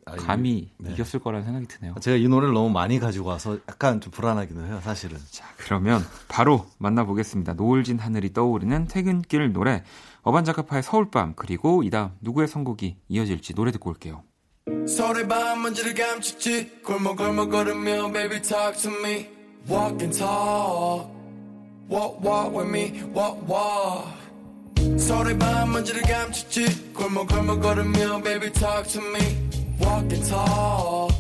[0.05, 0.93] 아, 감히 네.
[0.93, 1.95] 이겼을 거라는 생각이 드네요.
[2.01, 5.19] 제가 이 노래를 너무 많이 가지고 와서 약간 좀 불안하기도 해요, 사실은.
[5.31, 7.55] 자, 그러면 바로 만나보겠습니다.
[7.55, 9.83] 노을진 하늘이 떠오르는 퇴근길 노래,
[10.23, 14.23] 어반자카파의 서울밤, 그리고 이다음 누구의 선곡이 이어질지 노래 듣고 올게요.
[14.87, 19.27] 서울의 밤 먼지를 감췄지 골목골목 걸으며 baby talk to me
[19.69, 21.09] walk and talk
[21.91, 24.18] walk walk with me walk walk
[24.99, 29.21] 서울의 밤 먼지를 감췄지 골목골목 걸으며 baby talk to me.
[29.81, 31.15] Walk and talk.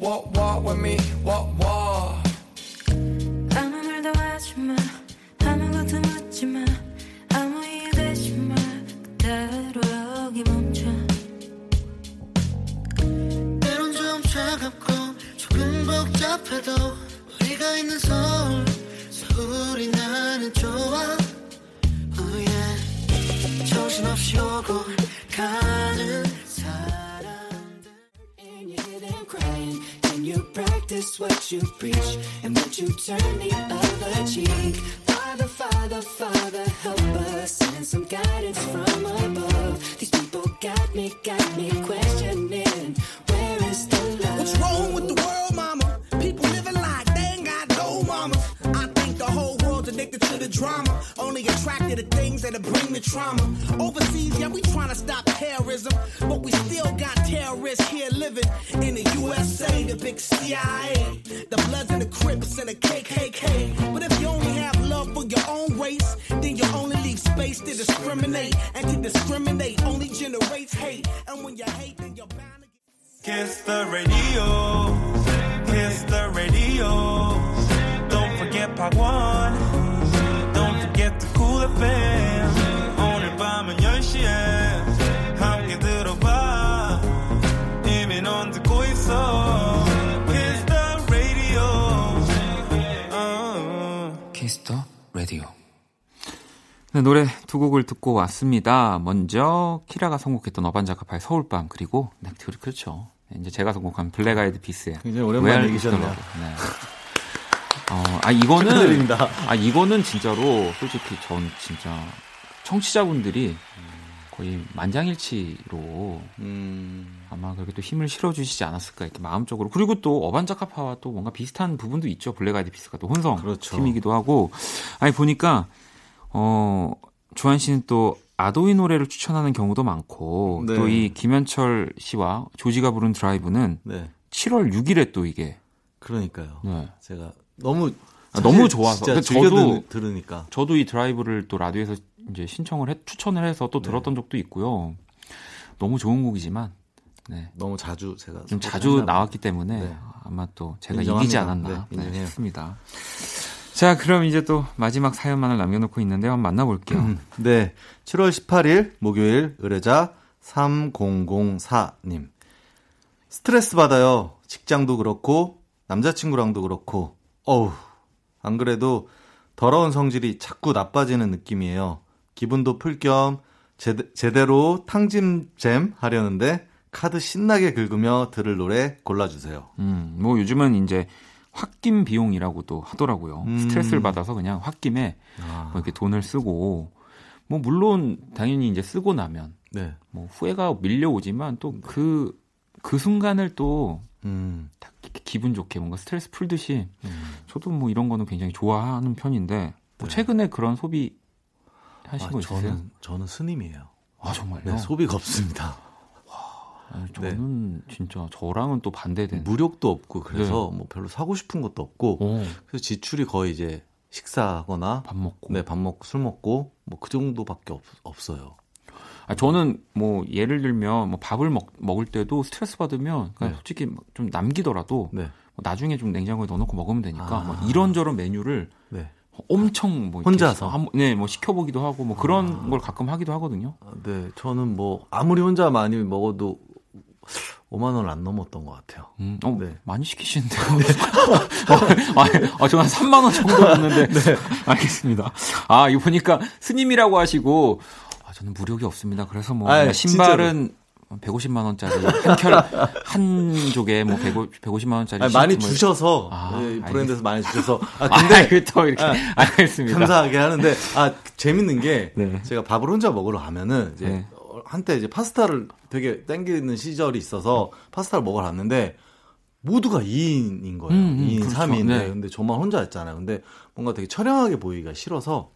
[0.00, 0.96] Walk walk with me.
[1.24, 2.18] Walk walk.
[3.56, 4.76] 아무 말도 하지 마.
[5.44, 6.64] 아무것도 묻지 마.
[7.34, 8.54] 아무 이유 되지 마.
[9.02, 9.80] 그대로
[10.26, 10.84] 여기 멈춰.
[13.60, 14.92] 때론 좀 차갑고
[15.36, 16.72] 조금 복잡해도
[17.40, 18.64] 우리가 있는 서울
[19.10, 21.17] 서울이 나는 좋아.
[23.67, 24.85] 정신없이 오고
[25.31, 27.91] 가는 사람들
[28.39, 33.39] And you hear them crying And you practice what you preach And then you turn
[33.39, 37.01] the other cheek Father, Father, Father, help
[37.33, 42.95] us Send some guidance from above These people got me, got me questioning
[50.08, 51.02] Addicted to the drama.
[51.18, 53.42] Only attracted to things that'll bring the trauma.
[53.78, 55.92] Overseas, yeah, we trying to stop terrorism.
[56.20, 58.44] But we still got terrorists here living
[58.82, 61.22] in the USA, the big CIA.
[61.50, 63.92] The Bloods and the Crips and the KKK.
[63.92, 67.60] But if you only have love for your own race, then you only leave space
[67.60, 68.54] to discriminate.
[68.74, 71.08] And to discriminate only generates hate.
[71.26, 72.68] And when you hate, then you're bound to
[73.22, 73.46] get.
[73.46, 74.96] Kiss the radio.
[75.66, 77.58] Kiss the radio.
[78.08, 79.87] Don't forget 박원.
[94.32, 95.42] Kiss the Radio.
[96.92, 98.98] 네, 노래 두 곡을 듣고 왔습니다.
[98.98, 103.08] 먼저 키라가 선곡했던 어반자카파의 서울밤 그리고 네, 그- 그렇죠.
[103.38, 106.08] 이제 제가 선곡한 Black Eyed Peas의 굉장히 오랜만에 이기셨네요.
[106.08, 106.54] 네.
[107.90, 109.28] 어, 아 이거는 축하드립니다.
[109.46, 111.98] 아 이거는 진짜로 솔직히 전 진짜
[112.64, 113.56] 청취자분들이
[114.38, 121.10] 거의 만장일치로 음, 아마 그렇게 또 힘을 실어주시지 않았을까 이렇게 마음적으로 그리고 또 어반자카파와 또
[121.10, 123.76] 뭔가 비슷한 부분도 있죠 Black Eyed Peas가 또 혼성 그렇죠.
[123.76, 124.52] 팀이기도 하고
[125.00, 125.66] 아니 보니까
[126.30, 126.92] 어
[127.34, 130.74] 주환 씨는 또 ADOY 노래를 추천하는 경우도 많고 네.
[130.76, 134.08] 또 이 김현철 씨와 조지가 부른 드라이브는 네.
[134.30, 135.56] 7월 6일에 또 이게
[135.98, 136.60] 그러니까요.
[136.62, 136.88] 네.
[137.00, 137.92] 제가 너무
[138.32, 139.04] 아, 너무 좋아서.
[139.20, 141.96] 즐겨 저도- 들, 들으니까 저도 이 드라이브를 또 라디오에서
[142.30, 144.94] 이제 신청을 해 추천을 해서 또 들었던 적도 있고요.
[145.78, 146.72] 너무 좋은 곡이지만
[147.28, 147.50] 네.
[147.54, 149.02] 너무 자주 제가 좀 자주.
[149.04, 149.96] 나왔기 때문에 네.
[150.24, 151.22] 아마 또 제가 인정합니다.
[151.24, 152.12] 이기지 않았나 네, 네.
[152.26, 152.76] 싶습니다.
[153.74, 157.16] 자, 그럼 이제 또 마지막 사연만을 남겨놓고 있는데 한번 만나볼게요.
[157.38, 157.74] 네.
[158.04, 162.28] 7월 18일 목요일 의뢰자 3004님.
[163.28, 164.32] 스트레스 받아요.
[164.46, 167.16] 직장도 그렇고 남자친구랑도 그렇고.
[167.48, 167.72] 어우.
[168.42, 169.08] 안 그래도
[169.56, 172.00] 더러운 성질이 자꾸 나빠지는 느낌이에요.
[172.34, 173.38] 기분도 풀 겸
[174.14, 179.68] 제대로 탕진잼 하려는데 카드 신나게 긁으며 들을 노래 골라주세요.
[179.78, 181.06] 음, 뭐 요즘은 이제
[181.52, 183.44] 홧김 비용이라고도 하더라고요.
[183.46, 183.58] 음.
[183.58, 186.92] 스트레스를 받아서 그냥 홧김에 아, 뭐 이렇게 돈을 쓰고
[187.46, 189.94] 뭐 물론 당연히 이제 쓰고 나면 네.
[190.10, 194.92] 뭐 후회가 밀려오지만 또 그그 순간을 또 음, 딱
[195.24, 197.34] 기분 좋게 뭔가 스트레스 풀듯이 음.
[197.46, 200.14] 저도 뭐 이런 거는 굉장히 좋아하는 편인데 뭐 네.
[200.14, 201.16] 최근에 그런 소비
[202.06, 202.60] 하신 아, 거 있으세요?
[202.62, 203.88] 저는, 저는 스님이에요.
[204.20, 204.64] 아 정말요?
[204.64, 205.76] 네, 소비가 없습니다.
[206.90, 209.44] 아니, 저는 진짜 저랑은 또 반대되는.
[209.44, 210.78] 무력도 없고 그래서 네.
[210.78, 215.52] 뭐 별로 사고 싶은 것도 없고 오, 그래서 지출이 거의 이제 식사하거나 밥 먹고.
[215.52, 218.56] 네, 밥 먹고 술 먹고 뭐 그 정도밖에 없, 없어요.
[219.28, 223.56] 아, 저는 뭐 예를 들면 뭐 밥을 먹, 먹을 때도 스트레스 받으면 그냥 네.
[223.56, 225.22] 솔직히 막좀 남기더라도 네.
[225.54, 227.40] 뭐 나중에 좀 냉장고에 넣어놓고 먹으면 되니까 아.
[227.40, 229.10] 뭐 이런저런 메뉴를 네.
[229.48, 230.68] 엄청 뭐 혼자서?
[230.68, 232.70] 한- 네, 뭐 시켜보기도 하고 뭐 그런 아.
[232.70, 233.74] 걸 가끔 하기도 하거든요.
[233.80, 236.58] 아, 네, 저는 뭐 아무리 혼자 많이 먹어도
[237.70, 239.08] 5만 원을 안 넘었던 것 같아요.
[239.20, 239.76] 음, 어, 네.
[239.84, 240.62] 많이 시키시는데요.
[242.16, 242.24] 아,
[242.64, 244.08] 아, 저는 한 3만 원 정도 였는데
[244.64, 245.30] 알겠습니다.
[245.68, 248.07] 아, 이거 보니까 스님이라고 하시고 아,
[248.38, 249.26] 저는 무력이 없습니다.
[249.26, 250.72] 그래서 뭐 아이, 신발은
[251.20, 257.42] 150만 원짜리 한켤한 족에 뭐 150, 150만 원짜리 아니, 많이 주셔서 아, 네, 브랜드에서 많이
[257.42, 259.98] 주셔서 아 아, 근데 근데 또 이렇게 아, 알겠습니다.
[259.98, 262.40] 감사하게 하는데 아 재밌는 게 네.
[262.44, 264.26] 제가 밥을 혼자 먹으러 가면은 이제 네.
[264.32, 268.96] 어, 한때 이제 파스타를 되게 땡기는 시절이 있어서 파스타를 먹으러 갔는데
[269.62, 270.94] 모두가 2인인 거예요.
[270.94, 271.56] 음, 음, 2인, 그렇죠.
[271.56, 271.86] 3인.
[271.86, 272.08] 네.
[272.08, 273.16] 근데 저만 혼자였잖아요.
[273.16, 273.42] 근데
[273.74, 275.50] 뭔가 되게 처량하게 보이기가 싫어서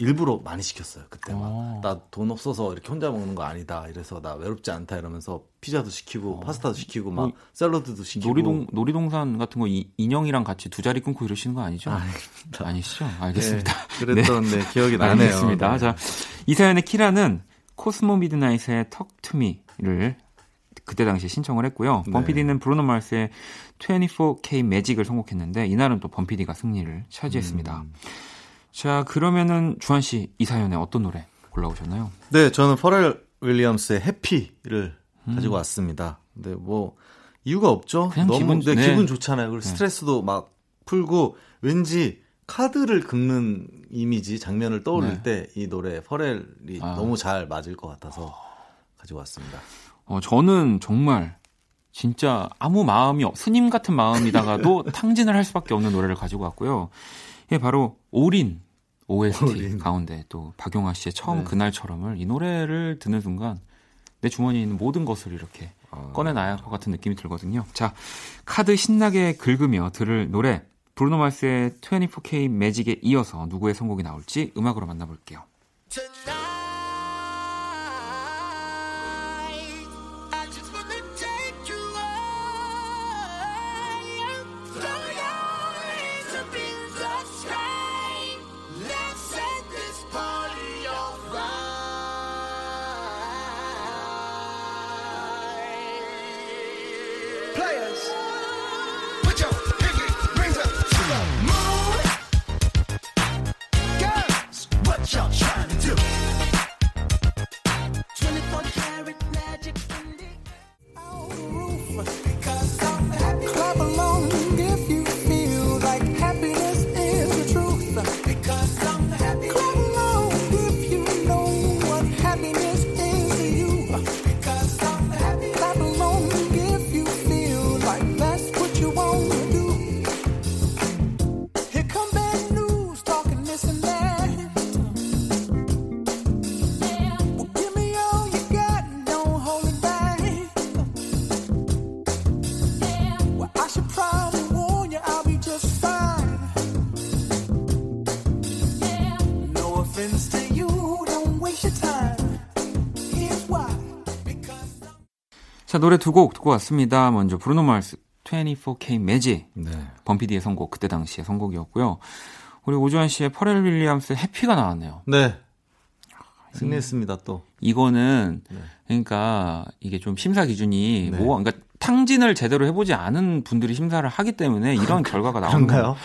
[0.00, 1.04] 일부러 많이 시켰어요.
[1.10, 1.78] 그때 어.
[1.82, 3.86] 막 나 돈 없어서 이렇게 혼자 먹는 거 아니다.
[3.86, 9.36] 이래서 나 외롭지 않다 이러면서 피자도 시키고 파스타도 시키고 막 어, 샐러드도 시키고 놀이동 놀이동산
[9.36, 11.90] 같은 거 이, 인형이랑 같이 두 자리 끊고 이러시는 거 아니죠?
[11.90, 12.66] 아닙니다.
[12.66, 13.06] 아니시죠?
[13.20, 13.72] 알겠습니다.
[13.72, 15.26] 네, 그랬던 네, 기억이 나네요.
[15.26, 15.72] 알겠습니다.
[15.72, 15.78] 네.
[15.78, 15.96] 자,
[16.46, 17.42] 이 사연의 키라는
[17.74, 20.16] 코스모 미드나잇의 턱투미를
[20.86, 22.04] 그때 당시에 신청을 했고요.
[22.06, 22.12] 네.
[22.12, 23.28] 범피디는 브루노 마스의
[23.78, 27.82] 24K 매직을 선곡했는데 이날은 또 범피디가 승리를 차지했습니다.
[27.82, 27.92] 음.
[28.72, 32.10] 자, 그러면은 주한 씨 이 사연에 어떤 노래 골라오셨나요?
[32.30, 34.94] 네, 저는 퍼렐 윌리엄스의 해피를
[35.34, 36.20] 가지고 왔습니다.
[36.34, 36.96] 근데 뭐
[37.44, 38.10] 이유가 없죠.
[38.16, 38.26] 음.
[38.26, 38.88] 너무 기분- 네, 네.
[38.90, 39.50] 기분 좋잖아요.
[39.50, 39.68] 그리고 네.
[39.68, 40.54] 스트레스도 막
[40.86, 46.94] 풀고 왠지 카드를 긁는 이미지 장면을 떠올릴 때이 노래 퍼렐이 아.
[46.96, 48.34] 너무 잘 맞을 것 같아서
[48.98, 49.58] 가지고 왔습니다.
[50.06, 51.38] 어, 저는 정말
[51.92, 56.88] 진짜 아무 마음이 없, 스님 같은 마음이다가도 탕진을 할 수밖에 없는 노래를 가지고 왔고요.
[57.50, 58.60] 이게 바로 올인
[59.08, 59.78] OST 올인.
[59.78, 61.44] 가운데 또 박용화 씨의 처음 네.
[61.44, 63.58] 그날처럼을 이 노래를 듣는 순간
[64.20, 66.12] 내 주머니에 있는 모든 것을 이렇게 아.
[66.12, 67.64] 꺼내놔야 할 것 같은 느낌이 들거든요.
[67.72, 67.92] 자,
[68.44, 70.62] 카드 신나게 긁으며 들을 노래
[70.94, 75.42] 브루노 마스의 24K 매직에 이어서 누구의 선곡이 나올지 음악으로 만나볼게요.
[155.80, 157.10] 노래 두 곡 듣고 왔습니다.
[157.10, 159.46] 먼저 Bruno Mars 24K 매직.
[159.54, 159.70] 네.
[160.04, 161.98] 범피디의 선곡, 그때 당시의 선곡이었고요.
[162.64, 165.02] 우리 오주환 씨의 Pharrell Williams의 Happy가 나왔네요.
[165.06, 165.34] 네.
[166.52, 167.44] 승리했습니다, 또.
[167.60, 168.58] 이거는 네.
[168.86, 171.16] 그러니까 이게 좀 심사 기준이 네.
[171.16, 175.96] 뭐 그러니까 탕진을 제대로 해보지 않은 분들이 심사를 하기 때문에 이런 결과가 나오는 거예요.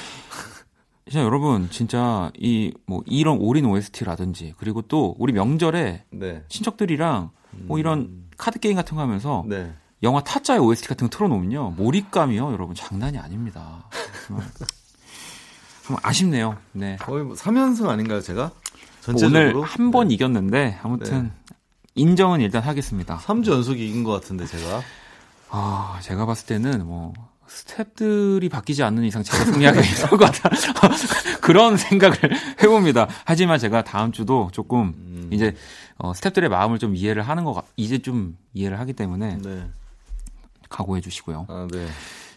[1.07, 6.43] 진짜 여러분 진짜 이 뭐 이런 올인 OST라든지 그리고 또 우리 명절에 네.
[6.47, 9.73] 친척들이랑 뭐 이런 카드 게임 같은 거 하면서 네.
[10.03, 13.89] 영화 타짜의 OST 같은 거 틀어놓으면요 몰입감이요 여러분 장난이 아닙니다.
[15.85, 16.57] 좀 아쉽네요.
[16.71, 16.97] 네.
[16.97, 18.51] 거의 뭐 3연승 아닌가요, 제가?
[19.07, 19.63] 오늘 전체적으로?
[19.63, 20.15] 한번 네.
[20.15, 21.31] 이겼는데 아무튼
[21.93, 23.19] 인정은 일단 하겠습니다.
[23.19, 24.81] 3주 연속 이긴 것 같은데, 제가.
[25.49, 27.13] 아, 제가 봤을 때는 뭐
[27.55, 30.49] 스탭들이 바뀌지 않는 이상 제가 승리하기 있을 것 같다.
[31.41, 32.17] 그런 생각을
[32.61, 33.07] 해봅니다.
[33.23, 35.29] 하지만 제가 다음 주도 조금 음.
[35.31, 35.55] 이제
[35.97, 39.67] 어, 스탭들의 마음을 좀 이해를 하는 것 같, 이제 좀 이해를 하기 때문에 네.
[40.69, 41.45] 각오해 주시고요.
[41.47, 41.87] 아, 네.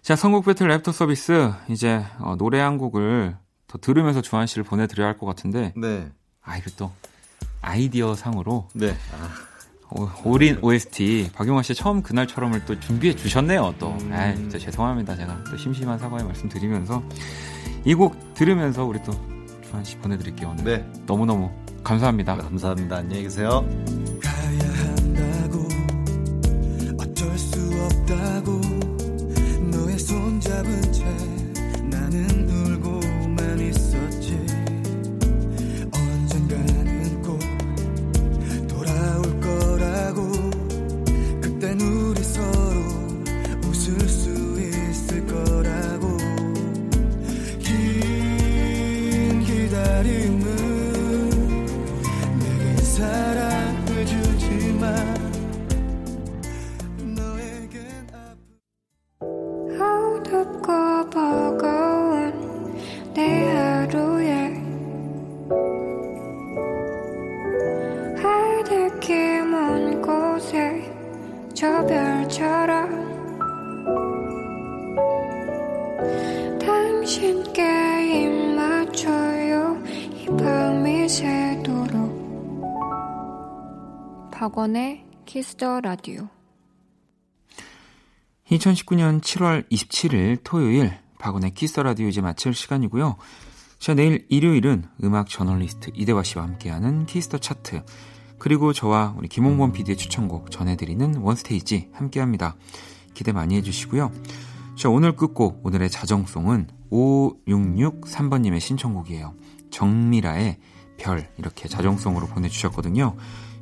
[0.02, 5.08] 자, 선곡 배틀 랩터 서비스 이제 어, 노래 한 곡을 더 들으면서 주한 씨를 보내드려야
[5.08, 6.08] 할 것 같은데 네.
[6.42, 6.92] 아 이거 또
[7.60, 8.90] 아이디어 상으로 네.
[9.12, 9.47] 아, 오-
[10.24, 13.74] 올인 OST 박용화 씨 처음 그날처럼을 또 준비해 주셨네요.
[13.78, 14.10] 또, 음.
[14.12, 15.16] 아, 진짜 죄송합니다.
[15.16, 17.02] 제가 또 심심한 사과의 말씀 드리면서
[17.84, 19.12] 이 곡 들으면서 우리 또
[19.62, 20.50] 주한 씨 보내드릴게요.
[20.50, 20.86] 오늘 네.
[21.06, 21.50] 너무 너무
[21.82, 22.36] 감사합니다.
[22.36, 22.96] 감사합니다.
[22.96, 23.66] 안녕히 계세요.
[24.22, 25.68] 가야 한다고
[27.00, 28.60] 어쩔 수 없다고
[29.70, 31.04] 너의 손 잡은 채
[31.84, 32.47] 나는
[84.38, 86.28] 박원의 Kiss the Radio
[88.48, 93.16] 2019년 7월 27일 토요일 박원의 Kiss Radio 이제 마칠 시간이고요.
[93.80, 97.82] 자, 내일 일요일은 음악 저널리스트 이대화 씨와 함께하는 Kiss the Chart
[98.38, 102.54] 그리고 저와 우리 김홍범 PD의 추천곡 전해드리는 One Stage 함께합니다.
[103.14, 104.12] 기대 많이 해주시고요.
[104.76, 109.34] 자, 오늘 끝곡 오늘의 자정송은 5663번님의 신청곡이에요.
[109.72, 110.60] 정밀아의
[110.96, 113.16] 별 이렇게 자정송으로 보내주셨거든요.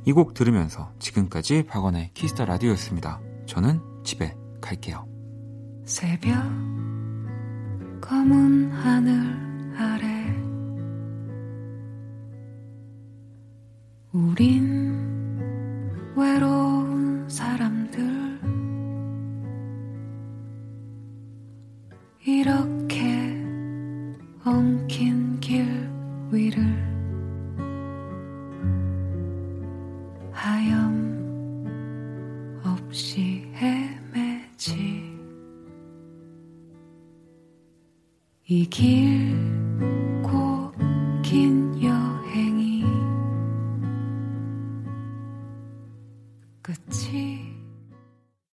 [0.07, 3.19] 이 곡 들으면서 지금까지 박원의 Kiss the Radio였습니다.
[3.45, 5.05] 저는 집에 갈게요.
[5.83, 6.31] 새벽
[7.99, 10.33] 검은 하늘 아래
[14.13, 14.95] 우린
[16.15, 18.39] 외로운 사람들
[22.25, 23.43] 이렇게
[24.45, 25.89] 엉킨 길
[26.31, 26.86] 위를
[38.49, 39.56] 이 길